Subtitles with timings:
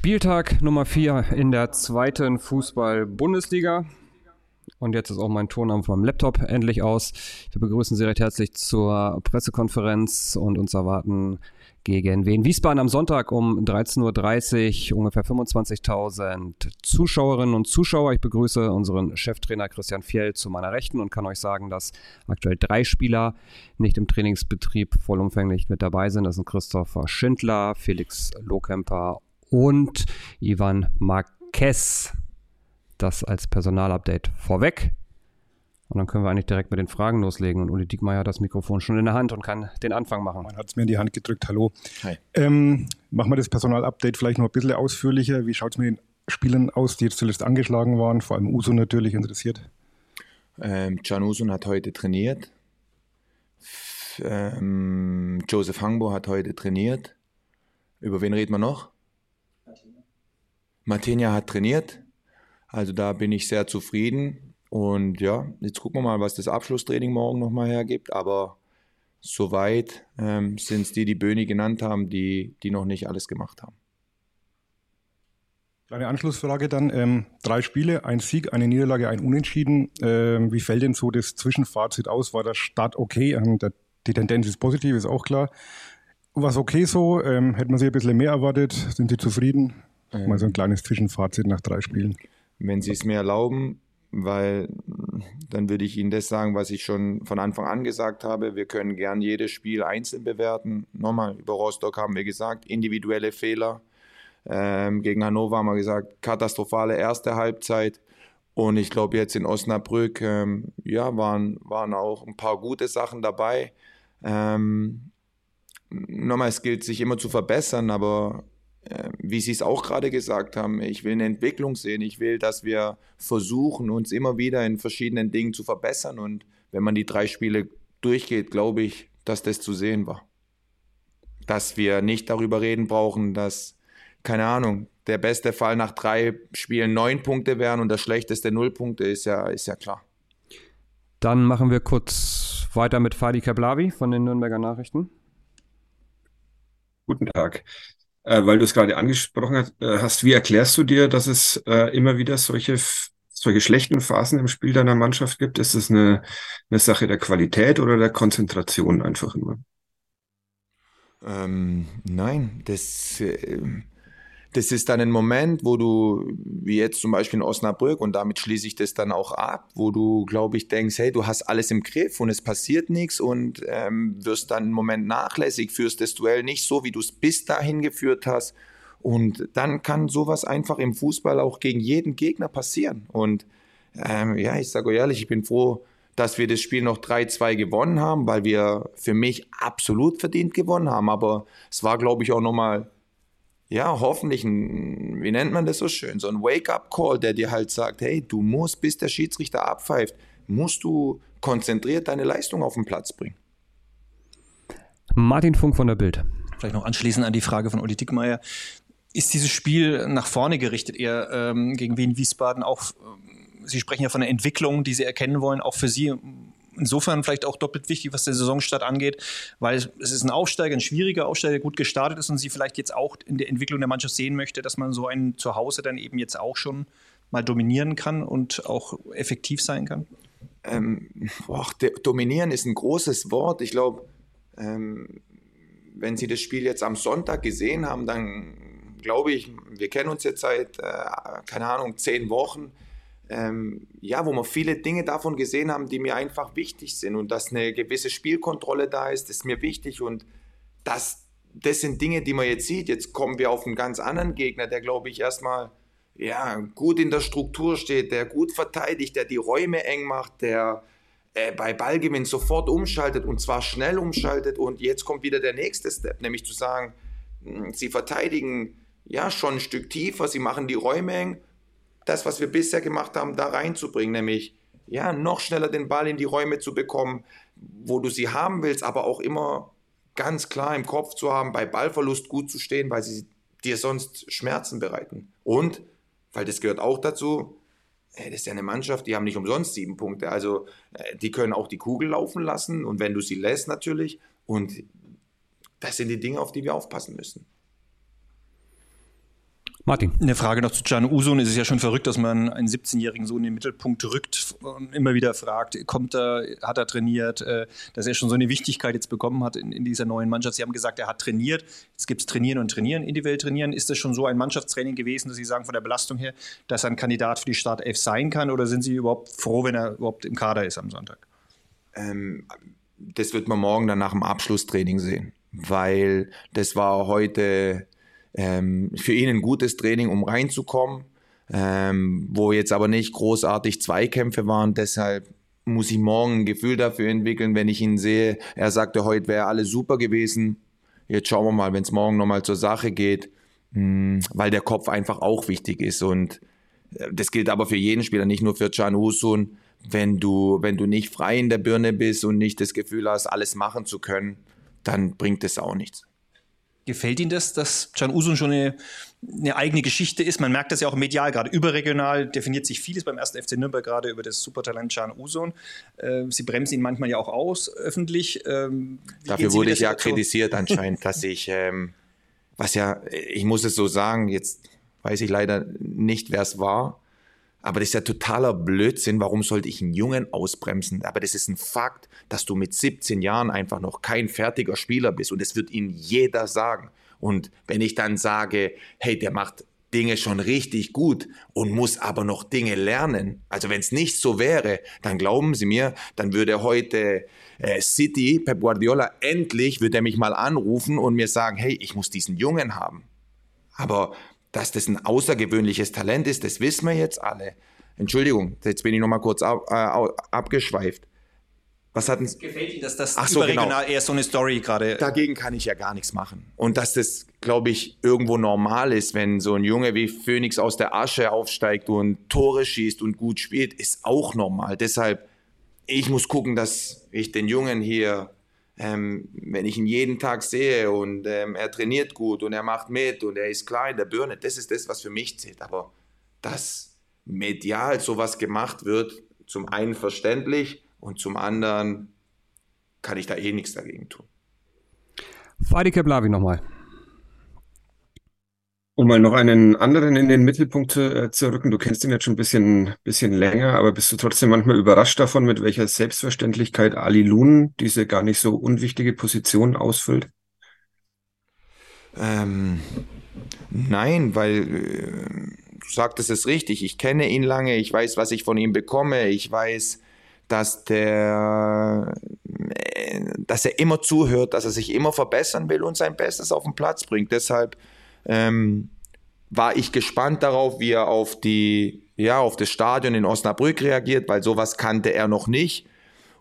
[0.00, 3.84] Spieltag Nummer 4 in der zweiten Fußball-Bundesliga.
[4.78, 7.12] Und jetzt ist auch mein Ton auf meinem Laptop endlich aus.
[7.50, 11.40] Wir begrüßen Sie recht herzlich zur Pressekonferenz und uns erwarten
[11.82, 18.12] gegen Wien Wiesbaden am Sonntag um 13.30 Uhr ungefähr 25.000 Zuschauerinnen und Zuschauer.
[18.12, 21.90] Ich begrüße unseren Cheftrainer Christian Fjell zu meiner Rechten und kann euch sagen, dass
[22.28, 23.34] aktuell drei Spieler
[23.78, 26.22] nicht im Trainingsbetrieb vollumfänglich mit dabei sind.
[26.22, 29.18] Das sind Christopher Schindler, Felix Lohkemper
[29.50, 30.06] und
[30.40, 32.12] Ivan Marquez.
[32.98, 34.92] Das als Personalupdate vorweg.
[35.88, 37.62] Und dann können wir eigentlich direkt mit den Fragen loslegen.
[37.62, 40.42] Und Uli Diekmeyer hat das Mikrofon schon in der Hand und kann den Anfang machen.
[40.42, 41.48] Man hat es mir in die Hand gedrückt.
[41.48, 41.72] Hallo.
[42.02, 42.18] Hi.
[42.34, 45.46] Ähm, machen wir das Personalupdate vielleicht noch ein bisschen ausführlicher.
[45.46, 48.20] Wie schaut es mit den Spielern aus, die jetzt zuletzt angeschlagen waren?
[48.20, 49.70] Vor allem Uso natürlich interessiert.
[50.60, 52.50] Ähm, Can Usun hat heute trainiert.
[53.60, 57.14] F ähm, Joseph Hangbo hat heute trainiert.
[58.00, 58.90] Über wen reden wir noch?
[60.88, 62.00] Martinia hat trainiert.
[62.66, 64.54] Also da bin ich sehr zufrieden.
[64.70, 68.12] Und ja, jetzt gucken wir mal, was das Abschlusstraining morgen nochmal hergibt.
[68.12, 68.56] Aber
[69.20, 73.62] soweit ähm, sind es die, die Böhni genannt haben, die, die noch nicht alles gemacht
[73.62, 73.76] haben.
[75.88, 76.90] Kleine Anschlussfrage dann.
[76.90, 79.90] Ähm, drei Spiele, ein Sieg, eine Niederlage, ein Unentschieden.
[80.00, 82.32] Ähm, wie fällt denn so das Zwischenfazit aus?
[82.32, 83.34] War der Start okay?
[83.34, 83.72] Ähm, der,
[84.06, 85.50] die Tendenz ist positiv, ist auch klar.
[86.32, 87.22] Was okay so?
[87.22, 88.72] Ähm, hätte man sich ein bisschen mehr erwartet?
[88.72, 89.82] Sind Sie zufrieden?
[90.12, 92.16] Mal so ein kleines Zwischenfazit nach drei Spielen.
[92.58, 94.68] Wenn Sie es mir erlauben, weil
[95.50, 98.56] dann würde ich Ihnen das sagen, was ich schon von Anfang an gesagt habe.
[98.56, 100.86] Wir können gern jedes Spiel einzeln bewerten.
[100.92, 103.80] Nochmal, über Rostock haben wir gesagt, individuelle Fehler.
[104.46, 108.00] Ähm, gegen Hannover haben wir gesagt, katastrophale erste Halbzeit.
[108.54, 113.22] Und ich glaube, jetzt in Osnabrück, ähm, ja, waren, waren auch ein paar gute Sachen
[113.22, 113.72] dabei.
[114.24, 115.10] Ähm,
[115.90, 118.42] nochmal, es gilt, sich immer zu verbessern, aber
[119.18, 122.00] wie Sie es auch gerade gesagt haben, ich will eine Entwicklung sehen.
[122.00, 126.18] Ich will, dass wir versuchen, uns immer wieder in verschiedenen Dingen zu verbessern.
[126.18, 127.68] Und wenn man die drei Spiele
[128.00, 130.26] durchgeht, glaube ich, dass das zu sehen war.
[131.46, 133.76] Dass wir nicht darüber reden brauchen, dass,
[134.22, 138.70] keine Ahnung, der beste Fall nach drei Spielen neun Punkte wären und das schlechteste null
[138.70, 140.04] Punkte, ist ja, ist ja klar.
[141.20, 145.10] Dann machen wir kurz weiter mit Fadi Kablavi von den Nürnberger Nachrichten.
[147.06, 147.64] Guten Tag
[148.28, 151.56] äh, weil du es gerade angesprochen hast, äh, hast, wie erklärst du dir, dass es
[151.66, 152.76] äh, immer wieder solche,
[153.30, 155.58] solche schlechten Phasen im Spiel deiner Mannschaft gibt?
[155.58, 156.22] Ist es eine,
[156.70, 159.58] eine Sache der Qualität oder der Konzentration einfach nur?
[161.24, 163.60] Ähm, nein, das, äh,
[164.58, 168.40] das ist dann ein Moment, wo du, wie jetzt zum Beispiel in Osnabrück, und damit
[168.40, 171.70] schließe ich das dann auch ab, wo du, glaube ich, denkst, hey, du hast alles
[171.70, 176.14] im Griff und es passiert nichts und ähm, wirst dann einen Moment nachlässig, führst das
[176.14, 178.52] Duell nicht so, wie du es bis dahin geführt hast.
[179.00, 183.06] Und dann kann sowas einfach im Fußball auch gegen jeden Gegner passieren.
[183.12, 183.46] Und
[183.94, 185.84] ähm, ja, ich sage ehrlich, ich bin froh,
[186.16, 190.90] dass wir das Spiel noch 3-2 gewonnen haben, weil wir für mich absolut verdient gewonnen
[190.90, 191.08] haben.
[191.08, 192.90] Aber es war, glaube ich, auch nochmal
[193.68, 197.70] ja, hoffentlich ein, wie nennt man das so schön, so ein Wake-up-Call, der dir halt
[197.70, 200.14] sagt, hey, du musst, bis der Schiedsrichter abpfeift,
[200.46, 203.36] musst du konzentriert deine Leistung auf den Platz bringen.
[205.14, 206.24] Martin Funk von der Bild.
[206.58, 208.40] Vielleicht noch anschließend an die Frage von Uli Dickmeyer.
[209.12, 214.02] Ist dieses Spiel nach vorne gerichtet, eher ähm, gegen Wien Wiesbaden auch, ähm, Sie sprechen
[214.02, 216.14] ja von der Entwicklung, die Sie erkennen wollen, auch für Sie
[216.78, 219.22] insofern vielleicht auch doppelt wichtig, was der Saisonstart angeht,
[219.58, 222.78] weil es ist ein Aufsteiger, ein schwieriger Aufsteiger, der gut gestartet ist und sie vielleicht
[222.78, 225.98] jetzt auch in der Entwicklung der Mannschaft sehen möchte, dass man so einen Zuhause dann
[225.98, 226.86] eben jetzt auch schon
[227.30, 230.06] mal dominieren kann und auch effektiv sein kann?
[230.64, 231.10] Ähm,
[231.46, 231.66] boah,
[232.02, 233.60] dominieren ist ein großes Wort.
[233.60, 234.04] Ich glaube,
[234.56, 235.20] ähm,
[235.94, 238.54] wenn Sie das Spiel jetzt am Sonntag gesehen haben, dann
[239.02, 240.92] glaube ich, wir kennen uns jetzt seit, äh,
[241.46, 242.72] keine Ahnung, zehn Wochen
[243.28, 247.30] ähm, ja, wo wir viele Dinge davon gesehen haben, die mir einfach wichtig sind und
[247.30, 250.24] dass eine gewisse Spielkontrolle da ist, ist mir wichtig und
[250.84, 252.88] das, das sind Dinge, die man jetzt sieht.
[252.88, 255.70] Jetzt kommen wir auf einen ganz anderen Gegner, der, glaube ich, erstmal
[256.14, 260.82] ja, gut in der Struktur steht, der gut verteidigt, der die Räume eng macht, der
[261.34, 265.90] äh, bei Ballgewinn sofort umschaltet und zwar schnell umschaltet und jetzt kommt wieder der nächste
[265.90, 266.94] Step, nämlich zu sagen,
[267.44, 271.40] hm, sie verteidigen ja schon ein Stück tiefer, sie machen die Räume eng
[272.08, 274.54] das, was wir bisher gemacht haben, da reinzubringen, nämlich
[274.86, 277.24] ja, noch schneller den Ball in die Räume zu bekommen,
[277.56, 279.70] wo du sie haben willst, aber auch immer
[280.14, 283.26] ganz klar im Kopf zu haben, bei Ballverlust gut zu stehen, weil sie
[283.64, 285.32] dir sonst Schmerzen bereiten.
[285.44, 285.82] Und,
[286.32, 287.56] weil das gehört auch dazu,
[288.16, 290.30] das ist ja eine Mannschaft, die haben nicht umsonst sieben Punkte.
[290.30, 294.18] Also äh, die können auch die Kugel laufen lassen und wenn du sie lässt natürlich.
[294.46, 294.82] Und
[295.80, 297.46] das sind die Dinge, auf die wir aufpassen müssen.
[299.88, 300.12] Martin.
[300.20, 301.40] Eine Frage noch zu Can Usun.
[301.40, 304.94] Es ist ja schon verrückt, dass man einen 17-jährigen Sohn in den Mittelpunkt rückt und
[304.94, 308.94] immer wieder fragt, kommt er, hat er trainiert, äh, dass er schon so eine Wichtigkeit
[308.94, 310.56] jetzt bekommen hat in, in dieser neuen Mannschaft.
[310.56, 311.64] Sie haben gesagt, er hat trainiert.
[311.92, 313.72] Jetzt gibt es Trainieren und Trainieren, individuell trainieren.
[313.72, 316.34] Ist das schon so ein Mannschaftstraining gewesen, dass Sie sagen, von der Belastung her,
[316.66, 318.50] dass er ein Kandidat für die Startelf sein kann?
[318.50, 321.26] Oder sind Sie überhaupt froh, wenn er überhaupt im Kader ist am Sonntag?
[321.94, 322.44] Ähm,
[322.98, 327.86] das wird man morgen dann nach dem Abschlusstraining sehen, weil das war heute
[328.38, 331.04] ähm, für ihn ein gutes Training, um reinzukommen,
[331.52, 334.74] ähm, wo jetzt aber nicht großartig Zweikämpfe waren.
[334.74, 338.38] Deshalb muss ich morgen ein Gefühl dafür entwickeln, wenn ich ihn sehe.
[338.54, 340.62] Er sagte, heute wäre alles super gewesen.
[341.08, 343.28] Jetzt schauen wir mal, wenn es morgen nochmal zur Sache geht,
[343.72, 346.02] mh, hm, weil der Kopf einfach auch wichtig ist.
[346.02, 346.40] Und
[346.94, 349.58] äh, das gilt aber für jeden Spieler, nicht nur für Can Husun.
[349.90, 353.26] Wenn du, wenn du nicht frei in der Birne bist und nicht das Gefühl hast,
[353.26, 354.36] alles machen zu können,
[354.84, 356.04] dann bringt es auch nichts.
[356.88, 358.74] Gefällt Ihnen das, dass Can Usun schon eine,
[359.30, 360.40] eine, eigene Geschichte ist?
[360.40, 363.84] Man merkt das ja auch medial, gerade überregional definiert sich vieles beim ersten FC Nürnberg
[363.84, 365.52] gerade über das Supertalent Can Usun.
[365.98, 368.42] Äh, Sie bremsen ihn manchmal ja auch aus, öffentlich.
[368.46, 371.92] Ähm, Dafür wurde ich ja kritisiert anscheinend, dass ich, ähm,
[372.56, 374.62] was ja, ich muss es so sagen, jetzt
[375.02, 376.98] weiß ich leider nicht, wer es war,
[377.62, 379.20] aber das ist ja totaler Blödsinn.
[379.20, 381.04] Warum sollte ich einen Jungen ausbremsen?
[381.04, 385.12] Aber das ist ein Fakt, dass du mit 17 Jahren einfach noch kein fertiger Spieler
[385.12, 385.32] bist.
[385.32, 386.90] Und das wird ihnen jeder sagen.
[387.20, 392.22] Und wenn ich dann sage, hey, der macht Dinge schon richtig gut und muss aber
[392.22, 393.42] noch Dinge lernen.
[393.48, 397.26] Also wenn es nicht so wäre, dann glauben Sie mir, dann würde heute
[397.58, 401.94] äh, City, Pep Guardiola, endlich würde er mich mal anrufen und mir sagen, hey, ich
[401.94, 403.04] muss diesen Jungen haben.
[403.74, 404.14] Aber
[404.58, 407.54] dass das ein außergewöhnliches Talent ist, das wissen wir jetzt alle.
[407.96, 411.04] Entschuldigung, jetzt bin ich noch mal kurz ab, äh, abgeschweift.
[411.94, 413.94] Was hat Gefällt Ihnen, dass das Ach so, überregional genau.
[413.94, 414.96] eher so eine Story gerade...
[414.96, 416.52] Dagegen kann ich ja gar nichts machen.
[416.56, 420.76] Und dass das, glaube ich, irgendwo normal ist, wenn so ein Junge wie Phoenix aus
[420.76, 424.76] der Asche aufsteigt und Tore schießt und gut spielt, ist auch normal.
[424.76, 425.28] Deshalb,
[425.86, 428.30] ich muss gucken, dass ich den Jungen hier
[428.78, 432.90] ähm, wenn ich ihn jeden Tag sehe und ähm, er trainiert gut und er macht
[432.90, 435.60] mit und er ist klar in der Birne, das ist das, was für mich zählt.
[435.62, 435.92] Aber
[436.42, 439.12] dass medial sowas gemacht wird,
[439.46, 442.12] zum einen verständlich und zum anderen
[443.02, 444.26] kann ich da eh nichts dagegen tun.
[445.60, 446.62] Fadi Keblavi nochmal.
[448.98, 452.24] Um mal noch einen anderen in den Mittelpunkt äh, zu rücken, du kennst ihn jetzt
[452.24, 456.96] schon ein bisschen, bisschen länger, aber bist du trotzdem manchmal überrascht davon, mit welcher Selbstverständlichkeit
[456.96, 460.30] Ali Lun diese gar nicht so unwichtige Position ausfüllt?
[462.16, 462.80] Ähm,
[463.70, 466.82] nein, weil äh, du sagtest es richtig.
[466.82, 470.00] Ich kenne ihn lange, ich weiß, was ich von ihm bekomme, ich weiß,
[470.48, 472.14] dass der,
[472.84, 476.64] äh, dass er immer zuhört, dass er sich immer verbessern will und sein Bestes auf
[476.64, 477.30] den Platz bringt.
[477.30, 477.76] Deshalb
[478.28, 478.90] ähm,
[479.50, 484.28] war ich gespannt darauf, wie er auf die, ja, auf das Stadion in Osnabrück reagiert,
[484.28, 485.86] weil sowas kannte er noch nicht.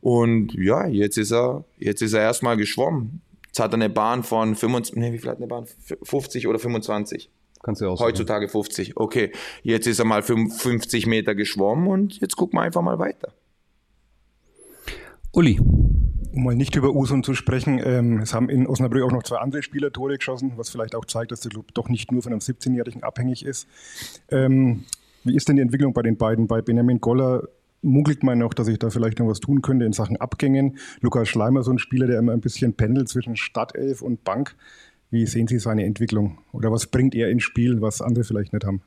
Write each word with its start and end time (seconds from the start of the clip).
Und 0.01 0.53
ja, 0.53 0.87
jetzt 0.87 1.17
ist 1.17 1.31
er, 1.31 1.63
jetzt 1.77 2.01
ist 2.01 2.13
er 2.13 2.21
erstmal 2.21 2.57
geschwommen. 2.57 3.21
Jetzt 3.47 3.59
hat 3.59 3.71
er 3.71 3.75
eine 3.75 3.89
Bahn 3.89 4.23
von 4.23 4.55
25, 4.55 4.95
nee, 4.95 5.13
wie 5.13 5.17
viel 5.17 5.29
hat 5.29 5.37
eine 5.37 5.47
Bahn? 5.47 5.65
50 6.03 6.47
oder 6.47 6.59
25? 6.59 7.29
Kannst 7.63 7.81
du 7.81 7.89
auch 7.89 7.99
Heutzutage 7.99 8.47
50. 8.47 8.97
Okay, 8.97 9.31
jetzt 9.63 9.87
ist 9.87 9.99
er 9.99 10.05
mal 10.05 10.21
50 10.21 11.07
Meter 11.07 11.33
geschwommen 11.33 11.87
und 11.87 12.19
jetzt 12.19 12.35
gucken 12.35 12.59
wir 12.59 12.63
einfach 12.63 12.81
mal 12.81 12.99
weiter. 12.99 13.33
Uli, 15.31 15.59
um 16.37 16.43
mal 16.43 16.55
nicht 16.55 16.75
über 16.75 16.93
Usun 16.93 17.23
zu 17.23 17.33
sprechen, 17.33 17.81
ähm, 17.83 18.19
es 18.19 18.33
haben 18.33 18.47
in 18.47 18.67
Osnabrück 18.67 19.01
auch 19.03 19.11
noch 19.11 19.23
zwei 19.23 19.37
andere 19.37 19.63
Spieler 19.63 19.91
Tore 19.91 20.17
geschossen, 20.17 20.53
was 20.55 20.69
vielleicht 20.69 20.93
auch 20.93 21.05
zeigt, 21.05 21.31
dass 21.31 21.41
der 21.41 21.49
Club 21.49 21.73
doch 21.73 21.89
nicht 21.89 22.11
nur 22.11 22.21
von 22.21 22.31
einem 22.31 22.41
17-Jährigen 22.41 23.01
abhängig 23.01 23.43
ist. 23.43 23.67
Ähm, 24.29 24.83
wie 25.23 25.35
ist 25.35 25.49
denn 25.49 25.55
die 25.55 25.63
Entwicklung 25.63 25.93
bei 25.93 26.03
den 26.03 26.15
beiden? 26.15 26.45
Bei 26.47 26.61
Benjamin 26.61 27.01
Goller 27.01 27.47
munkelt 27.81 28.21
man 28.21 28.37
noch, 28.37 28.53
dass 28.53 28.67
ich 28.67 28.77
da 28.77 28.91
vielleicht 28.91 29.17
noch 29.17 29.27
was 29.27 29.39
tun 29.39 29.63
könnte 29.63 29.85
in 29.85 29.93
Sachen 29.93 30.17
Abgängen. 30.17 30.77
Lukas 31.01 31.27
Schleimer, 31.27 31.63
so 31.63 31.71
ein 31.71 31.79
Spieler, 31.79 32.05
der 32.05 32.19
immer 32.19 32.33
ein 32.33 32.41
bisschen 32.41 32.73
pendelt 32.73 33.09
zwischen 33.09 33.35
Stadtelf 33.35 34.03
und 34.03 34.23
Bank. 34.23 34.55
Wie 35.09 35.25
sehen 35.25 35.47
Sie 35.47 35.57
seine 35.57 35.85
Entwicklung? 35.85 36.37
Oder 36.51 36.71
was 36.71 36.85
bringt 36.85 37.15
er 37.15 37.31
ins 37.31 37.43
Spiel, 37.43 37.81
was 37.81 37.99
andere 37.99 38.23
vielleicht 38.23 38.53
nicht 38.53 38.65
haben? 38.65 38.83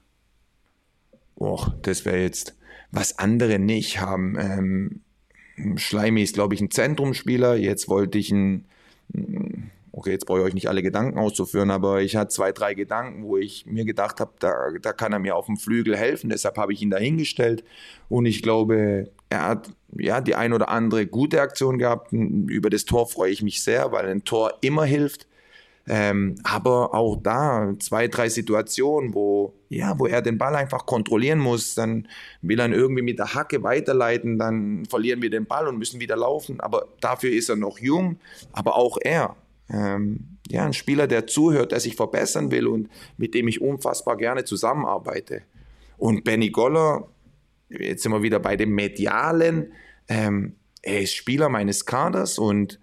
Och, 1.36 1.74
das 1.82 2.04
wäre 2.04 2.20
jetzt, 2.20 2.56
was 2.92 3.18
andere 3.18 3.58
nicht 3.58 4.00
haben. 4.00 4.36
Ähm, 4.38 5.00
Schleimi 5.76 6.22
ist, 6.22 6.34
glaube 6.34 6.54
ich, 6.54 6.60
ein 6.60 6.70
Zentrumspieler. 6.70 7.56
Jetzt 7.56 7.88
wollte 7.88 8.18
ich 8.18 8.30
ein, 8.30 8.66
okay, 9.92 10.10
jetzt 10.12 10.26
brauche 10.26 10.40
ich 10.40 10.44
euch 10.44 10.54
nicht 10.54 10.68
alle 10.68 10.82
Gedanken 10.82 11.18
auszuführen, 11.18 11.70
aber 11.70 12.02
ich 12.02 12.16
hatte 12.16 12.28
zwei, 12.28 12.52
drei 12.52 12.74
Gedanken, 12.74 13.24
wo 13.24 13.36
ich 13.36 13.66
mir 13.66 13.84
gedacht 13.84 14.20
habe, 14.20 14.32
da, 14.38 14.54
da 14.80 14.92
kann 14.92 15.12
er 15.12 15.18
mir 15.18 15.36
auf 15.36 15.46
dem 15.46 15.56
Flügel 15.56 15.96
helfen. 15.96 16.30
Deshalb 16.30 16.56
habe 16.56 16.72
ich 16.72 16.82
ihn 16.82 16.90
dahingestellt. 16.90 17.64
Und 18.08 18.26
ich 18.26 18.42
glaube, 18.42 19.10
er 19.28 19.44
hat 19.46 19.70
ja 19.96 20.20
die 20.20 20.34
ein 20.34 20.52
oder 20.52 20.68
andere 20.68 21.06
gute 21.06 21.40
Aktion 21.40 21.78
gehabt. 21.78 22.12
Über 22.12 22.70
das 22.70 22.84
Tor 22.84 23.08
freue 23.08 23.32
ich 23.32 23.42
mich 23.42 23.62
sehr, 23.62 23.92
weil 23.92 24.06
ein 24.06 24.24
Tor 24.24 24.54
immer 24.60 24.84
hilft. 24.84 25.26
Ähm, 25.88 26.36
aber 26.44 26.94
auch 26.94 27.16
da 27.16 27.74
zwei, 27.78 28.06
drei 28.06 28.28
Situationen, 28.28 29.14
wo, 29.14 29.54
ja, 29.68 29.98
wo 29.98 30.06
er 30.06 30.22
den 30.22 30.38
Ball 30.38 30.54
einfach 30.54 30.86
kontrollieren 30.86 31.38
muss, 31.38 31.74
dann 31.74 32.06
will 32.42 32.60
er 32.60 32.70
irgendwie 32.70 33.02
mit 33.02 33.18
der 33.18 33.34
Hacke 33.34 33.62
weiterleiten, 33.62 34.38
dann 34.38 34.84
verlieren 34.86 35.22
wir 35.22 35.30
den 35.30 35.46
Ball 35.46 35.66
und 35.66 35.78
müssen 35.78 36.00
wieder 36.00 36.16
laufen. 36.16 36.60
Aber 36.60 36.88
dafür 37.00 37.30
ist 37.30 37.48
er 37.48 37.56
noch 37.56 37.78
jung, 37.78 38.20
aber 38.52 38.76
auch 38.76 38.98
er. 39.02 39.36
Ähm, 39.68 40.38
ja, 40.48 40.64
ein 40.64 40.72
Spieler, 40.72 41.06
der 41.06 41.26
zuhört, 41.26 41.72
der 41.72 41.80
sich 41.80 41.96
verbessern 41.96 42.50
will 42.50 42.66
und 42.66 42.88
mit 43.16 43.34
dem 43.34 43.48
ich 43.48 43.60
unfassbar 43.60 44.16
gerne 44.16 44.44
zusammenarbeite. 44.44 45.42
Und 45.96 46.24
Benny 46.24 46.50
Goller, 46.50 47.08
jetzt 47.68 48.02
sind 48.02 48.12
wir 48.12 48.22
wieder 48.22 48.40
bei 48.40 48.56
dem 48.56 48.74
Medialen, 48.74 49.72
ähm, 50.08 50.56
er 50.82 51.00
ist 51.02 51.14
Spieler 51.14 51.48
meines 51.48 51.86
Kaders 51.86 52.38
und 52.38 52.80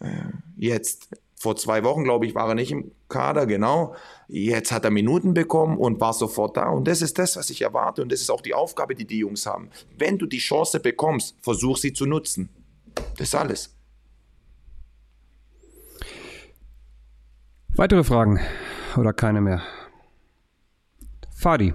äh, 0.00 0.30
jetzt 0.56 1.08
vor 1.40 1.56
zwei 1.56 1.82
Wochen, 1.84 2.04
glaube 2.04 2.26
ich, 2.26 2.34
war 2.34 2.50
er 2.50 2.54
nicht 2.54 2.70
im 2.70 2.92
Kader, 3.08 3.46
genau. 3.46 3.94
Jetzt 4.28 4.72
hat 4.72 4.84
er 4.84 4.90
Minuten 4.90 5.32
bekommen 5.32 5.78
und 5.78 5.98
war 5.98 6.12
sofort 6.12 6.58
da. 6.58 6.68
Und 6.68 6.86
das 6.86 7.00
ist 7.00 7.18
das, 7.18 7.34
was 7.36 7.48
ich 7.48 7.62
erwarte. 7.62 8.02
Und 8.02 8.12
das 8.12 8.20
ist 8.20 8.28
auch 8.28 8.42
die 8.42 8.52
Aufgabe, 8.52 8.94
die 8.94 9.06
die 9.06 9.20
Jungs 9.20 9.46
haben. 9.46 9.70
Wenn 9.96 10.18
du 10.18 10.26
die 10.26 10.38
Chance 10.38 10.80
bekommst, 10.80 11.36
versuch 11.40 11.78
sie 11.78 11.94
zu 11.94 12.04
nutzen. 12.04 12.50
Das 13.16 13.28
ist 13.28 13.34
alles. 13.34 13.74
Weitere 17.74 18.04
Fragen 18.04 18.38
oder 18.98 19.14
keine 19.14 19.40
mehr? 19.40 19.62
Fadi. 21.34 21.72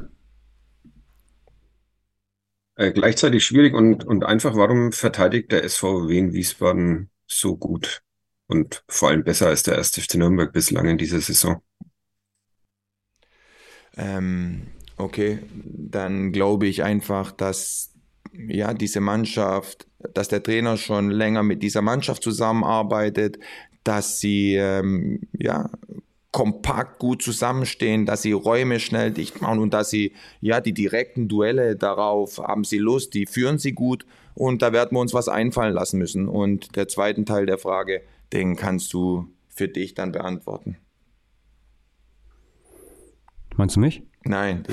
Äh, 2.76 2.92
gleichzeitig 2.92 3.44
schwierig 3.44 3.74
und, 3.74 4.06
und 4.06 4.26
einfach, 4.26 4.56
warum 4.56 4.92
verteidigt 4.92 5.52
der 5.52 5.64
SV 5.64 6.08
Wien 6.08 6.34
Wiesbaden 6.34 7.10
so 7.26 7.58
gut 7.58 8.05
und 8.48 8.84
vor 8.88 9.10
allem 9.10 9.24
besser 9.24 9.48
als 9.48 9.64
der 9.64 9.76
erste 9.76 10.02
FC 10.02 10.16
Nürnberg 10.16 10.54
bislang 10.54 10.88
in 10.88 10.98
dieser 10.98 11.20
Saison? 11.20 11.62
Ähm, 13.98 14.68
okay, 14.98 15.40
dann 15.54 16.32
glaube 16.32 16.68
ich 16.68 16.84
einfach, 16.84 17.32
dass 17.32 17.94
ja 18.34 18.74
diese 18.74 19.00
Mannschaft, 19.00 19.88
dass 20.14 20.28
der 20.28 20.44
Trainer 20.44 20.78
schon 20.78 21.10
länger 21.10 21.44
mit 21.44 21.64
dieser 21.64 21.82
Mannschaft 21.82 22.22
zusammenarbeitet, 22.22 23.40
dass 23.84 24.20
sie 24.20 24.56
ähm, 24.56 25.22
ja 25.34 25.70
kompakt 26.32 27.00
gut 27.00 27.22
zusammenstehen, 27.22 28.06
dass 28.06 28.22
sie 28.22 28.34
Räume 28.34 28.82
schnell 28.82 29.12
dicht 29.12 29.42
machen 29.42 29.60
und 29.60 29.74
dass 29.74 29.90
sie 29.90 30.12
ja 30.42 30.60
die 30.60 30.74
direkten 30.74 31.30
Duelle 31.30 31.78
darauf 31.78 32.40
haben 32.40 32.66
sie 32.66 32.78
Lust, 32.78 33.14
die 33.14 33.26
führen 33.26 33.58
sie 33.58 33.72
gut 33.72 34.06
und 34.34 34.62
da 34.62 34.74
werden 34.74 34.98
wir 34.98 35.00
uns 35.00 35.14
was 35.14 35.30
einfallen 35.30 35.74
lassen 35.74 35.98
müssen. 35.98 36.28
Und 36.28 36.76
der 36.76 36.90
zweite 36.90 37.24
Teil 37.24 37.46
der 37.46 37.58
Frage, 37.58 38.02
den 38.34 38.56
kannst 38.56 38.94
du 38.94 39.28
für 39.48 39.68
dich 39.68 39.94
dann 39.94 40.12
beantworten. 40.12 40.78
Meinst 43.56 43.76
du 43.76 43.80
mich? 43.80 44.04
Nein. 44.24 44.64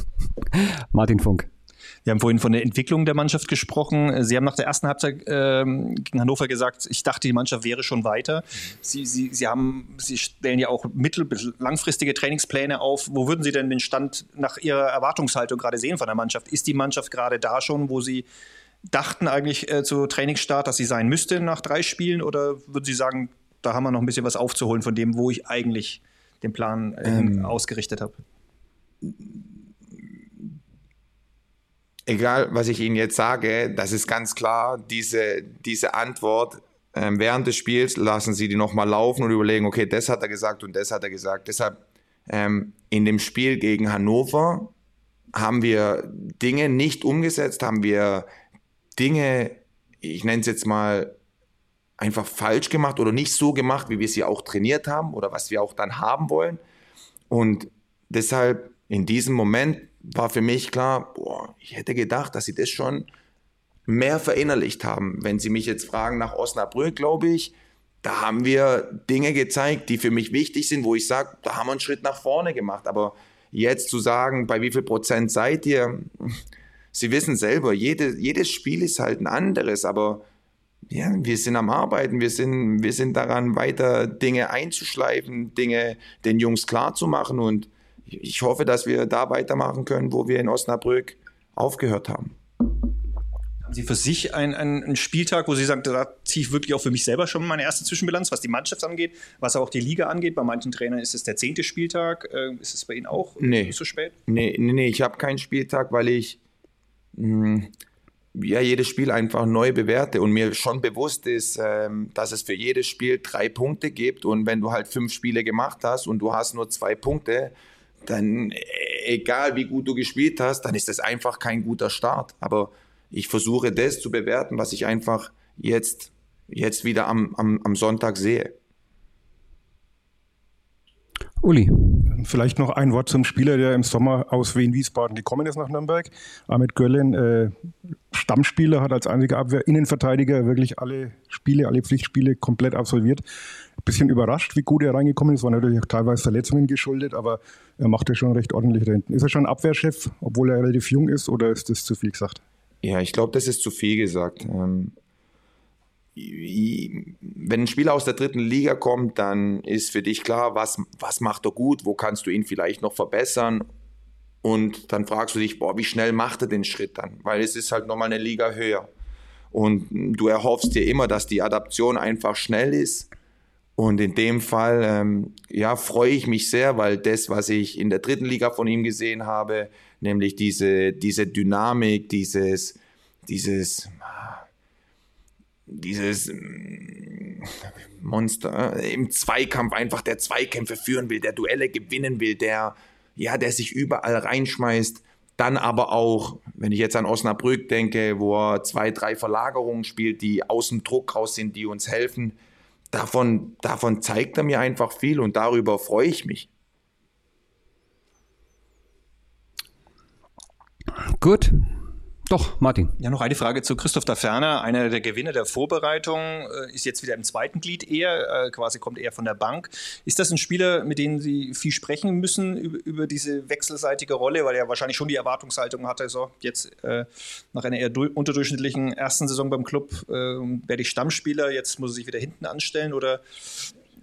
Martin 0.92 1.20
Funk. 1.20 1.48
Wir 2.02 2.12
haben 2.12 2.20
vorhin 2.20 2.38
von 2.38 2.52
der 2.52 2.62
Entwicklung 2.62 3.04
der 3.04 3.14
Mannschaft 3.14 3.46
gesprochen. 3.46 4.24
Sie 4.24 4.36
haben 4.36 4.44
nach 4.44 4.56
der 4.56 4.66
ersten 4.66 4.86
Halbzeit 4.88 5.22
ähm, 5.26 5.94
gegen 5.96 6.20
Hannover 6.20 6.48
gesagt, 6.48 6.86
ich 6.88 7.02
dachte, 7.02 7.28
die 7.28 7.32
Mannschaft 7.32 7.64
wäre 7.64 7.82
schon 7.82 8.04
weiter. 8.04 8.42
Sie, 8.80 9.04
Sie, 9.04 9.28
Sie, 9.32 9.46
haben, 9.46 9.94
Sie 9.98 10.16
stellen 10.16 10.58
ja 10.58 10.68
auch 10.68 10.86
mittel- 10.94 11.26
bis 11.26 11.52
langfristige 11.58 12.14
Trainingspläne 12.14 12.80
auf. 12.80 13.08
Wo 13.12 13.28
würden 13.28 13.42
Sie 13.42 13.52
denn 13.52 13.68
den 13.68 13.80
Stand 13.80 14.24
nach 14.34 14.56
Ihrer 14.56 14.88
Erwartungshaltung 14.88 15.58
gerade 15.58 15.76
sehen 15.76 15.98
von 15.98 16.06
der 16.06 16.14
Mannschaft? 16.14 16.48
Ist 16.48 16.66
die 16.66 16.74
Mannschaft 16.74 17.10
gerade 17.10 17.38
da 17.38 17.60
schon, 17.60 17.90
wo 17.90 18.00
Sie 18.00 18.24
dachten 18.82 19.28
eigentlich 19.28 19.70
äh, 19.70 19.82
zu 19.82 20.06
Trainingsstart, 20.06 20.66
dass 20.66 20.76
sie 20.76 20.84
sein 20.84 21.08
müsste 21.08 21.40
nach 21.40 21.60
drei 21.60 21.82
Spielen? 21.82 22.22
Oder 22.22 22.56
würden 22.66 22.84
Sie 22.84 22.94
sagen, 22.94 23.30
da 23.62 23.74
haben 23.74 23.84
wir 23.84 23.90
noch 23.90 24.00
ein 24.00 24.06
bisschen 24.06 24.24
was 24.24 24.36
aufzuholen 24.36 24.82
von 24.82 24.94
dem, 24.94 25.16
wo 25.16 25.30
ich 25.30 25.46
eigentlich 25.46 26.02
den 26.42 26.52
Plan 26.52 26.94
äh, 26.94 27.18
ähm, 27.18 27.44
ausgerichtet 27.44 28.00
habe? 28.00 28.14
egal 32.10 32.48
was 32.52 32.68
ich 32.68 32.80
Ihnen 32.80 32.96
jetzt 32.96 33.16
sage, 33.16 33.72
das 33.74 33.92
ist 33.92 34.06
ganz 34.06 34.34
klar, 34.34 34.78
diese, 34.78 35.42
diese 35.42 35.94
Antwort 35.94 36.60
ähm, 36.92 37.20
während 37.20 37.46
des 37.46 37.56
Spiels 37.56 37.96
lassen 37.96 38.34
Sie 38.34 38.48
die 38.48 38.56
nochmal 38.56 38.88
laufen 38.88 39.22
und 39.22 39.30
überlegen, 39.30 39.64
okay, 39.64 39.86
das 39.86 40.08
hat 40.08 40.22
er 40.22 40.28
gesagt 40.28 40.64
und 40.64 40.74
das 40.74 40.90
hat 40.90 41.04
er 41.04 41.10
gesagt. 41.10 41.46
Deshalb 41.46 41.86
ähm, 42.28 42.72
in 42.90 43.04
dem 43.04 43.20
Spiel 43.20 43.58
gegen 43.58 43.92
Hannover 43.92 44.72
haben 45.32 45.62
wir 45.62 46.02
Dinge 46.42 46.68
nicht 46.68 47.04
umgesetzt, 47.04 47.62
haben 47.62 47.84
wir 47.84 48.26
Dinge, 49.00 49.50
ich 50.00 50.22
nenne 50.24 50.40
es 50.40 50.46
jetzt 50.46 50.66
mal, 50.66 51.16
einfach 51.96 52.26
falsch 52.26 52.70
gemacht 52.70 52.98
oder 52.98 53.12
nicht 53.12 53.32
so 53.34 53.52
gemacht, 53.52 53.90
wie 53.90 53.98
wir 53.98 54.08
sie 54.08 54.24
auch 54.24 54.42
trainiert 54.42 54.86
haben 54.86 55.12
oder 55.12 55.32
was 55.32 55.50
wir 55.50 55.62
auch 55.62 55.74
dann 55.74 55.98
haben 55.98 56.30
wollen. 56.30 56.58
Und 57.28 57.68
deshalb 58.08 58.70
in 58.88 59.04
diesem 59.04 59.34
Moment 59.34 59.82
war 60.00 60.30
für 60.30 60.40
mich 60.40 60.70
klar, 60.70 61.12
boah, 61.14 61.54
ich 61.58 61.76
hätte 61.76 61.94
gedacht, 61.94 62.34
dass 62.34 62.46
sie 62.46 62.54
das 62.54 62.70
schon 62.70 63.04
mehr 63.84 64.18
verinnerlicht 64.18 64.84
haben. 64.84 65.18
Wenn 65.20 65.38
Sie 65.38 65.50
mich 65.50 65.66
jetzt 65.66 65.86
fragen 65.86 66.16
nach 66.16 66.34
Osnabrück, 66.34 66.96
glaube 66.96 67.28
ich, 67.28 67.54
da 68.02 68.22
haben 68.22 68.44
wir 68.44 69.02
Dinge 69.10 69.34
gezeigt, 69.34 69.90
die 69.90 69.98
für 69.98 70.10
mich 70.10 70.32
wichtig 70.32 70.68
sind, 70.68 70.84
wo 70.84 70.94
ich 70.94 71.06
sage, 71.06 71.36
da 71.42 71.56
haben 71.56 71.66
wir 71.66 71.72
einen 71.72 71.80
Schritt 71.80 72.02
nach 72.02 72.20
vorne 72.22 72.54
gemacht. 72.54 72.86
Aber 72.86 73.14
jetzt 73.50 73.90
zu 73.90 73.98
sagen, 73.98 74.46
bei 74.46 74.62
wie 74.62 74.72
viel 74.72 74.82
Prozent 74.82 75.30
seid 75.30 75.66
ihr, 75.66 76.00
Sie 76.92 77.10
wissen 77.10 77.36
selber, 77.36 77.72
jede, 77.72 78.16
jedes 78.18 78.50
Spiel 78.50 78.82
ist 78.82 78.98
halt 78.98 79.20
ein 79.20 79.26
anderes, 79.26 79.84
aber 79.84 80.22
ja, 80.88 81.12
wir 81.16 81.36
sind 81.36 81.56
am 81.56 81.70
Arbeiten, 81.70 82.20
wir 82.20 82.30
sind, 82.30 82.82
wir 82.82 82.92
sind 82.92 83.16
daran, 83.16 83.54
weiter 83.54 84.06
Dinge 84.06 84.50
einzuschleifen, 84.50 85.54
Dinge 85.54 85.96
den 86.24 86.40
Jungs 86.40 86.66
klarzumachen 86.66 87.38
und 87.38 87.68
ich 88.06 88.42
hoffe, 88.42 88.64
dass 88.64 88.86
wir 88.86 89.06
da 89.06 89.30
weitermachen 89.30 89.84
können, 89.84 90.12
wo 90.12 90.26
wir 90.26 90.40
in 90.40 90.48
Osnabrück 90.48 91.16
aufgehört 91.54 92.08
haben. 92.08 92.34
Haben 92.58 93.74
Sie 93.74 93.82
für 93.84 93.94
sich 93.94 94.34
einen, 94.34 94.54
einen 94.54 94.96
Spieltag, 94.96 95.46
wo 95.46 95.54
Sie 95.54 95.64
sagen, 95.64 95.84
da 95.84 96.08
ziehe 96.24 96.44
ich 96.44 96.50
wirklich 96.50 96.74
auch 96.74 96.80
für 96.80 96.90
mich 96.90 97.04
selber 97.04 97.28
schon 97.28 97.46
meine 97.46 97.62
erste 97.62 97.84
Zwischenbilanz, 97.84 98.32
was 98.32 98.40
die 98.40 98.48
Mannschaft 98.48 98.82
angeht, 98.82 99.12
was 99.38 99.54
auch 99.54 99.70
die 99.70 99.78
Liga 99.78 100.08
angeht? 100.08 100.34
Bei 100.34 100.42
manchen 100.42 100.72
Trainern 100.72 100.98
ist 100.98 101.14
es 101.14 101.22
der 101.22 101.36
zehnte 101.36 101.62
Spieltag. 101.62 102.28
Äh, 102.32 102.54
ist 102.60 102.74
es 102.74 102.84
bei 102.84 102.94
Ihnen 102.94 103.06
auch 103.06 103.36
nee. 103.38 103.70
so 103.70 103.84
spät? 103.84 104.12
Nee, 104.26 104.56
nee, 104.58 104.72
nee 104.72 104.88
ich 104.88 105.02
habe 105.02 105.18
keinen 105.18 105.38
Spieltag, 105.38 105.92
weil 105.92 106.08
ich 106.08 106.40
hm, 107.16 107.68
ja, 108.34 108.60
jedes 108.60 108.86
Spiel 108.86 109.10
einfach 109.10 109.44
neu 109.44 109.72
bewerte 109.72 110.22
und 110.22 110.30
mir 110.30 110.54
schon 110.54 110.80
bewusst 110.80 111.26
ist, 111.26 111.58
ähm, 111.60 112.10
dass 112.14 112.32
es 112.32 112.42
für 112.42 112.54
jedes 112.54 112.86
Spiel 112.86 113.20
drei 113.22 113.48
Punkte 113.48 113.90
gibt 113.90 114.24
und 114.24 114.46
wenn 114.46 114.60
du 114.60 114.70
halt 114.70 114.86
fünf 114.86 115.12
Spiele 115.12 115.42
gemacht 115.42 115.78
hast 115.82 116.06
und 116.06 116.20
du 116.20 116.32
hast 116.32 116.54
nur 116.54 116.68
zwei 116.70 116.94
Punkte, 116.94 117.52
dann 118.06 118.52
äh, 118.52 118.60
egal 119.06 119.56
wie 119.56 119.64
gut 119.64 119.88
du 119.88 119.94
gespielt 119.94 120.40
hast, 120.40 120.62
dann 120.62 120.74
ist 120.74 120.88
das 120.88 121.00
einfach 121.00 121.38
kein 121.38 121.64
guter 121.64 121.90
Start. 121.90 122.34
Aber 122.40 122.70
ich 123.10 123.28
versuche 123.28 123.72
das 123.72 124.00
zu 124.00 124.10
bewerten, 124.10 124.58
was 124.58 124.72
ich 124.72 124.86
einfach 124.86 125.32
jetzt, 125.56 126.12
jetzt 126.48 126.84
wieder 126.84 127.08
am, 127.08 127.34
am, 127.36 127.60
am 127.64 127.74
Sonntag 127.74 128.16
sehe. 128.16 128.54
Uli. 131.42 131.70
Vielleicht 132.24 132.58
noch 132.58 132.70
ein 132.70 132.92
Wort 132.92 133.08
zum 133.08 133.24
Spieler, 133.24 133.56
der 133.56 133.74
im 133.74 133.82
Sommer 133.82 134.26
aus 134.30 134.56
Wien-Wiesbaden 134.56 135.14
gekommen 135.14 135.46
ist 135.46 135.56
nach 135.56 135.68
Nürnberg. 135.68 136.08
Ahmed 136.48 136.74
Göllen, 136.74 137.14
äh, 137.14 137.50
Stammspieler, 138.12 138.80
hat 138.80 138.92
als 138.92 139.06
einziger 139.06 139.38
Abwehr 139.38 139.66
Innenverteidiger 139.66 140.46
wirklich 140.46 140.78
alle 140.78 141.12
Spiele, 141.28 141.66
alle 141.68 141.82
Pflichtspiele 141.82 142.36
komplett 142.36 142.74
absolviert. 142.74 143.20
Bisschen 143.84 144.10
überrascht, 144.10 144.56
wie 144.56 144.62
gut 144.62 144.82
er 144.82 144.94
reingekommen 144.94 145.34
ist. 145.34 145.42
War 145.42 145.50
natürlich 145.50 145.80
auch 145.80 145.86
teilweise 145.86 146.22
Verletzungen 146.22 146.66
geschuldet, 146.66 147.14
aber 147.14 147.40
er 147.78 147.88
macht 147.88 148.08
ja 148.08 148.14
schon 148.14 148.32
recht 148.32 148.52
ordentlich 148.52 148.84
da 148.84 148.92
hinten. 148.92 149.14
Ist 149.14 149.22
er 149.22 149.28
schon 149.28 149.46
Abwehrchef, 149.46 150.10
obwohl 150.20 150.50
er 150.50 150.58
relativ 150.58 150.90
jung 150.90 151.08
ist, 151.08 151.28
oder 151.28 151.50
ist 151.50 151.70
das 151.70 151.84
zu 151.84 151.94
viel 151.94 152.10
gesagt? 152.10 152.42
Ja, 152.82 153.00
ich 153.00 153.12
glaube, 153.12 153.32
das 153.32 153.46
ist 153.46 153.62
zu 153.62 153.70
viel 153.70 153.96
gesagt. 153.96 154.44
Ähm, 154.44 154.92
wenn 157.42 157.62
ein 157.62 157.66
Spieler 157.66 157.94
aus 157.94 158.04
der 158.04 158.14
dritten 158.14 158.40
Liga 158.40 158.74
kommt, 158.74 159.18
dann 159.18 159.60
ist 159.60 159.90
für 159.90 160.02
dich 160.02 160.22
klar, 160.22 160.54
was, 160.54 160.78
was 160.98 161.20
macht 161.20 161.46
er 161.46 161.52
gut, 161.52 161.84
wo 161.84 161.94
kannst 161.94 162.26
du 162.26 162.30
ihn 162.30 162.44
vielleicht 162.44 162.82
noch 162.82 162.92
verbessern. 162.92 163.64
Und 164.42 164.92
dann 164.92 165.06
fragst 165.06 165.34
du 165.34 165.38
dich, 165.38 165.58
boah, 165.58 165.76
wie 165.76 165.84
schnell 165.84 166.12
macht 166.12 166.42
er 166.42 166.48
den 166.48 166.64
Schritt 166.64 166.98
dann? 166.98 167.20
Weil 167.22 167.40
es 167.40 167.56
ist 167.56 167.72
halt 167.72 167.86
nochmal 167.86 168.12
eine 168.12 168.22
Liga 168.22 168.52
höher. 168.52 168.88
Und 169.50 169.86
du 169.90 170.28
erhoffst 170.28 170.74
dir 170.74 170.86
immer, 170.86 171.08
dass 171.08 171.26
die 171.26 171.42
Adaption 171.42 171.96
einfach 171.96 172.36
schnell 172.36 172.72
ist. 172.72 173.10
Und 173.74 174.00
in 174.00 174.14
dem 174.14 174.40
Fall, 174.40 174.82
ähm, 174.84 175.34
ja, 175.48 175.74
freue 175.76 176.10
ich 176.10 176.26
mich 176.26 176.50
sehr, 176.50 176.76
weil 176.76 176.98
das, 176.98 177.30
was 177.30 177.48
ich 177.48 177.78
in 177.78 177.88
der 177.88 178.00
dritten 178.00 178.26
Liga 178.26 178.50
von 178.50 178.66
ihm 178.66 178.82
gesehen 178.82 179.24
habe, 179.24 179.70
nämlich 180.00 180.36
diese, 180.36 180.92
diese 180.92 181.26
Dynamik, 181.26 182.08
dieses, 182.10 182.78
dieses, 183.28 183.88
dieses 185.70 186.32
mm, 186.32 187.42
Monster 188.02 188.76
im 188.82 189.10
Zweikampf 189.10 189.72
einfach, 189.72 190.02
der 190.02 190.18
Zweikämpfe 190.18 190.76
führen 190.76 191.10
will, 191.10 191.20
der 191.20 191.32
Duelle 191.32 191.68
gewinnen 191.68 192.20
will, 192.20 192.34
der, 192.34 192.74
ja, 193.16 193.38
der 193.38 193.52
sich 193.52 193.72
überall 193.72 194.16
reinschmeißt. 194.16 195.02
Dann 195.36 195.56
aber 195.56 195.92
auch, 195.92 196.38
wenn 196.54 196.72
ich 196.72 196.78
jetzt 196.78 196.96
an 196.96 197.06
Osnabrück 197.06 197.68
denke, 197.68 198.18
wo 198.18 198.36
er 198.36 198.62
zwei, 198.62 198.90
drei 198.90 199.16
Verlagerungen 199.16 199.84
spielt, 199.84 200.20
die 200.20 200.48
aus 200.48 200.68
dem 200.68 200.84
Druck 200.84 201.14
raus 201.14 201.34
sind, 201.34 201.56
die 201.56 201.64
uns 201.64 201.88
helfen. 201.88 202.32
Davon, 202.90 203.56
davon 203.62 204.02
zeigt 204.02 204.36
er 204.36 204.44
mir 204.44 204.60
einfach 204.60 204.92
viel 204.92 205.20
und 205.20 205.36
darüber 205.36 205.78
freue 205.78 206.08
ich 206.08 206.26
mich. 206.26 206.50
Gut, 211.20 211.52
doch, 212.30 212.60
Martin. 212.60 212.90
Ja, 213.00 213.10
noch 213.10 213.20
eine 213.20 213.34
Frage 213.34 213.60
zu 213.62 213.74
Christoph 213.74 214.04
da 214.04 214.14
Ferner. 214.14 214.62
Einer 214.62 214.88
der 214.88 215.00
Gewinner 215.00 215.32
der 215.32 215.46
Vorbereitung 215.46 216.20
äh, 216.20 216.72
ist 216.72 216.86
jetzt 216.86 217.02
wieder 217.02 217.14
im 217.14 217.24
zweiten 217.24 217.60
Glied 217.60 217.90
eher, 217.90 218.46
äh, 218.46 218.50
quasi 218.50 218.78
kommt 218.78 218.98
eher 218.98 219.10
von 219.10 219.24
der 219.24 219.34
Bank. 219.34 219.68
Ist 220.04 220.20
das 220.20 220.30
ein 220.30 220.38
Spieler, 220.38 220.84
mit 220.84 220.98
dem 220.98 221.18
Sie 221.18 221.54
viel 221.54 221.72
sprechen 221.72 222.20
müssen 222.20 222.56
über, 222.56 223.08
diese 223.08 223.48
wechselseitige 223.48 224.14
Rolle, 224.14 224.44
weil 224.44 224.54
er 224.54 224.68
wahrscheinlich 224.68 224.96
schon 224.96 225.08
die 225.08 225.16
Erwartungshaltung 225.16 225.88
hatte, 225.88 226.08
so 226.08 226.30
jetzt 226.40 226.70
äh, 226.84 227.04
nach 227.52 227.64
einer 227.64 227.78
eher 227.78 227.90
unterdurchschnittlichen 228.14 228.92
ersten 228.92 229.26
Saison 229.26 229.50
beim 229.50 229.64
Club 229.64 229.90
äh, 230.08 230.12
werde 230.12 230.82
ich 230.82 230.88
Stammspieler, 230.88 231.50
jetzt 231.50 231.80
muss 231.80 231.90
er 231.90 231.94
sich 231.94 232.06
wieder 232.06 232.20
hinten 232.20 232.46
anstellen 232.46 232.92
oder 232.92 233.20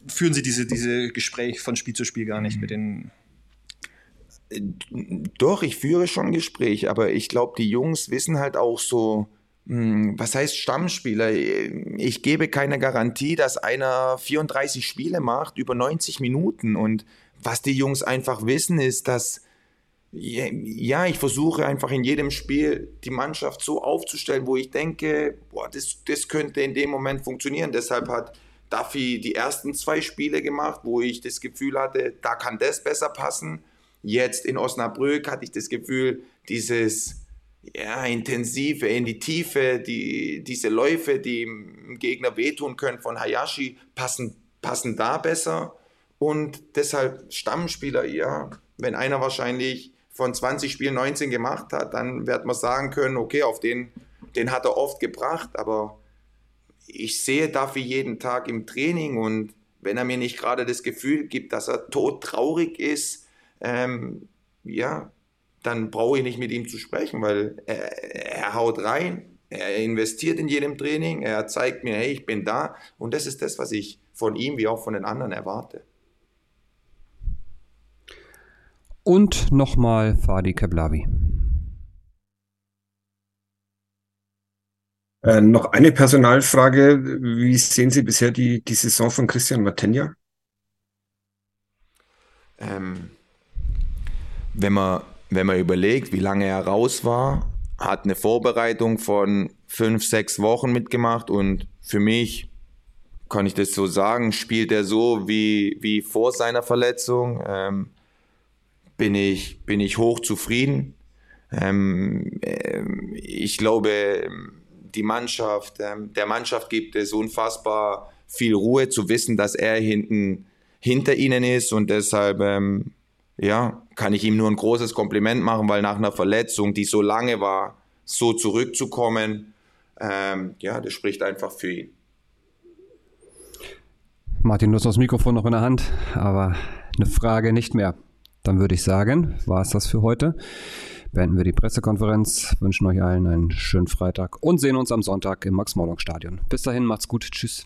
führen 0.08 0.34
Sie 0.34 0.42
diese, 0.42 0.66
diese 0.66 1.10
Gespräche 1.10 1.62
von 1.62 1.78
Spiel 1.78 1.94
zu 1.94 2.04
Spiel 2.04 2.26
gar 2.26 2.42
nicht 2.42 2.60
mit 2.60 2.72
den 2.72 3.12
doch, 5.38 5.63
ich 5.63 5.75
führe 5.75 6.08
schon 6.08 6.32
Gespräch, 6.32 6.89
aber 6.89 7.12
ich 7.12 7.30
glaube, 7.30 7.54
die 7.58 7.70
Jungs 7.70 8.10
wissen 8.10 8.39
halt 8.39 8.56
auch 8.56 8.80
so, 8.80 9.27
hm, 9.68 10.18
was 10.18 10.36
heißt 10.36 10.58
Stammspieler? 10.58 11.32
Ich 11.32 12.24
gebe 12.24 12.48
keine 12.48 12.80
Garantie, 12.80 13.36
dass 13.36 13.58
einer 13.58 14.18
34 14.18 14.88
Spiele 14.88 15.20
macht 15.20 15.58
über 15.58 15.75
90 15.75 16.22
Minuten. 16.22 16.75
Und 16.75 17.06
was 17.44 17.62
die 17.62 17.74
Jungs 17.74 18.04
einfach 18.04 18.46
wissen, 18.46 18.80
ist, 18.80 19.08
dass 19.08 19.42
ja, 20.13 21.06
ich 21.06 21.20
versuche 21.20 21.66
einfach 21.66 21.92
in 21.92 22.04
jedem 22.04 22.32
Spiel 22.32 22.94
die 23.04 23.10
Mannschaft 23.10 23.62
so 23.62 23.84
aufzustellen, 23.84 24.48
wo 24.48 24.56
ich 24.56 24.72
denke, 24.72 25.38
boah, 25.51 25.70
das, 25.70 25.98
das 26.06 26.30
könnte 26.30 26.62
in 26.62 26.74
dem 26.74 26.89
Moment 26.89 27.25
funktionieren. 27.25 27.74
Deshalb 27.74 28.08
hat 28.08 28.39
Duffy 28.70 29.20
die 29.20 29.36
ersten 29.36 29.74
zwei 29.74 30.01
Spiele 30.01 30.42
gemacht, 30.42 30.82
wo 30.84 31.01
ich 31.01 31.20
das 31.20 31.42
Gefühl 31.42 31.77
hatte, 31.77 32.13
da 32.22 32.36
kann 32.36 32.58
das 32.58 32.84
besser 32.84 33.10
passen. 33.10 33.63
Jetzt 34.04 34.46
in 34.46 34.58
Osnabrück 34.58 35.30
hatte 35.30 35.44
ich 35.44 35.51
das 35.51 35.70
Gefühl, 35.70 36.24
dieses 36.50 37.27
ja, 37.75 38.06
intensive, 38.06 38.88
in 38.88 39.06
die 39.06 39.20
Tiefe, 39.20 39.80
die, 39.80 40.44
diese 40.44 40.70
Läufe, 40.70 41.20
die 41.20 41.42
dem 41.42 42.00
Gegner 42.00 42.38
wehtun 42.38 42.77
können 42.77 43.00
von 43.00 43.20
Hayashi, 43.20 43.77
passen, 43.96 44.36
passen 44.62 44.96
da 44.96 45.18
besser. 45.18 45.75
Und 46.20 46.75
deshalb 46.75 47.32
Stammspieler, 47.32 48.06
ja, 48.06 48.50
wenn 48.77 48.96
einer 48.96 49.22
wahrscheinlich 49.22 49.94
von 50.12 50.34
20 50.34 50.72
Spielen 50.72 50.96
19 50.96 51.30
gemacht 51.30 51.74
hat, 51.74 51.94
dann 51.94 52.25
wird 52.25 52.46
man 52.46 52.56
sagen 52.56 52.89
können, 52.89 53.18
okay, 53.18 53.44
auf 53.44 53.60
den, 53.60 53.92
den 54.36 54.51
hat 54.51 54.66
er 54.66 54.77
oft 54.77 55.00
gebracht, 55.00 55.51
aber 55.54 56.00
ich 56.88 57.24
sehe 57.24 57.50
dafür 57.50 57.82
jeden 57.82 58.20
Tag 58.20 58.48
im 58.48 58.66
Training 58.66 59.18
und 59.18 59.54
wenn 59.82 59.98
er 59.98 60.06
mir 60.06 60.18
nicht 60.18 60.38
gerade 60.38 60.66
das 60.66 60.82
Gefühl 60.82 61.27
gibt, 61.27 61.54
dass 61.54 61.68
er 61.68 61.89
todtraurig 61.89 62.80
ist, 62.80 63.27
ähm, 63.62 64.28
ja, 64.64 65.12
dann 65.64 65.92
brauche 65.92 66.18
ich 66.18 66.24
nicht 66.24 66.40
mit 66.40 66.52
ihm 66.52 66.68
zu 66.68 66.78
sprechen, 66.78 67.22
weil 67.22 67.62
er, 67.66 68.44
er 68.44 68.54
haut 68.54 68.80
rein, 68.80 69.38
er 69.50 69.78
investiert 69.78 70.40
in 70.40 70.48
jedem 70.48 70.78
Training, 70.78 71.22
er 71.22 71.48
zeigt 71.48 71.84
mir, 71.84 71.96
hey, 71.96 72.12
ich 72.12 72.26
bin 72.26 72.46
da 72.46 72.76
und 72.98 73.14
das 73.14 73.26
ist 73.26 73.42
das, 73.42 73.58
was 73.60 73.72
ich 73.72 74.00
von 74.14 74.36
ihm 74.36 74.58
wie 74.58 74.68
auch 74.68 74.84
von 74.84 74.94
den 74.94 75.06
anderen 75.06 75.32
erwarte. 75.32 75.84
Und 79.04 79.52
nochmal 79.54 80.18
Fadi 80.18 80.54
Keblavi. 80.54 81.08
Äh, 85.24 85.42
noch 85.42 85.72
eine 85.72 85.92
Personalfrage. 85.92 87.04
Wie 87.04 87.58
sehen 87.58 87.90
Sie 87.90 88.02
bisher 88.02 88.32
die, 88.32 88.62
die 88.64 88.76
Saison 88.76 89.10
von 89.10 89.28
Christian 89.28 89.64
Matenja? 89.64 90.14
Ähm, 92.58 93.12
wenn, 94.58 94.74
man, 94.74 95.04
wenn 95.30 95.48
man 95.48 95.60
überlegt, 95.60 96.12
wie 96.12 96.20
lange 96.20 96.46
er 96.46 96.66
raus 96.66 97.06
war, 97.06 97.50
hat 97.78 98.04
eine 98.04 98.16
Vorbereitung 98.16 98.98
von 98.98 99.52
fünf, 99.68 100.04
sechs 100.04 100.40
Wochen 100.40 100.72
mitgemacht 100.72 101.30
und 101.30 101.68
für 101.82 102.00
mich, 102.00 102.50
kann 103.30 103.46
ich 103.46 103.54
das 103.54 103.74
so 103.74 103.88
sagen, 103.88 104.32
spielt 104.32 104.72
er 104.72 104.84
so 104.84 105.28
wie, 105.28 105.78
wie 105.82 106.02
vor 106.02 106.32
seiner 106.32 106.64
Verletzung. 106.64 107.44
Ähm, 107.46 107.90
bin 108.96 109.16
ich, 109.16 109.60
bin 109.66 109.80
ich 109.80 109.98
hoch 109.98 110.22
zufrieden. 110.22 110.96
Ähm, 111.52 112.40
äh, 112.42 112.82
ich 113.14 113.58
glaube, 113.58 114.30
die 114.96 115.04
Mannschaft, 115.04 115.76
ähm, 115.80 116.14
der 116.14 116.26
Mannschaft 116.26 116.70
gibt 116.70 116.96
es 116.96 117.14
unfassbar 117.14 118.12
viel 118.28 118.56
Ruhe 118.56 118.90
zu 118.90 119.08
wissen, 119.08 119.38
dass 119.38 119.56
er 119.56 119.80
hinten 119.80 120.48
hinter 120.80 121.16
ihnen 121.16 121.44
ist 121.44 121.74
und 121.74 121.90
deshalb 121.90 122.40
ähm, 122.40 122.92
ja, 123.38 123.87
kann 123.98 124.13
ich 124.13 124.24
ihm 124.24 124.38
nur 124.38 124.50
ein 124.50 124.56
großes 124.56 124.94
Kompliment 124.94 125.42
machen, 125.42 125.68
weil 125.68 125.82
nach 125.82 125.98
einer 125.98 126.13
Verletzung, 126.13 126.74
die 126.74 126.86
so 126.86 127.01
lange 127.01 127.42
war, 127.42 127.75
so 128.06 128.32
zurückzukommen, 128.32 129.54
ähm, 130.00 130.56
ja, 130.60 130.80
das 130.80 130.94
spricht 130.94 131.22
einfach 131.24 131.51
für 131.51 131.72
ihn. 131.72 131.89
Martin, 134.42 134.72
du 134.72 134.75
hast 134.75 134.86
das 134.86 134.98
Mikrofon 134.98 135.36
noch 135.36 135.46
in 135.46 135.51
der 135.51 135.62
Hand, 135.62 135.84
aber 136.13 136.56
eine 136.96 137.08
Frage 137.08 137.51
nicht 137.51 137.74
mehr. 137.74 137.96
Dann 138.44 138.60
würde 138.60 138.75
ich 138.75 138.84
sagen, 138.84 139.36
war 139.46 139.62
es 139.62 139.72
das 139.72 139.88
für 139.88 140.01
heute. 140.04 140.38
Beenden 141.12 141.36
wir 141.36 141.44
die 141.44 141.51
Pressekonferenz, 141.51 142.56
wünschen 142.60 142.86
euch 142.86 143.01
allen 143.01 143.26
einen 143.26 143.52
schönen 143.52 143.88
Freitag 143.88 144.41
und 144.43 144.60
sehen 144.60 144.76
uns 144.76 144.91
am 144.91 145.02
Sonntag 145.02 145.43
im 145.45 145.56
Max-Morlock-Stadion. 145.56 146.39
Bis 146.48 146.62
dahin, 146.62 146.86
macht's 146.86 147.08
gut. 147.08 147.24
Tschüss. 147.32 147.65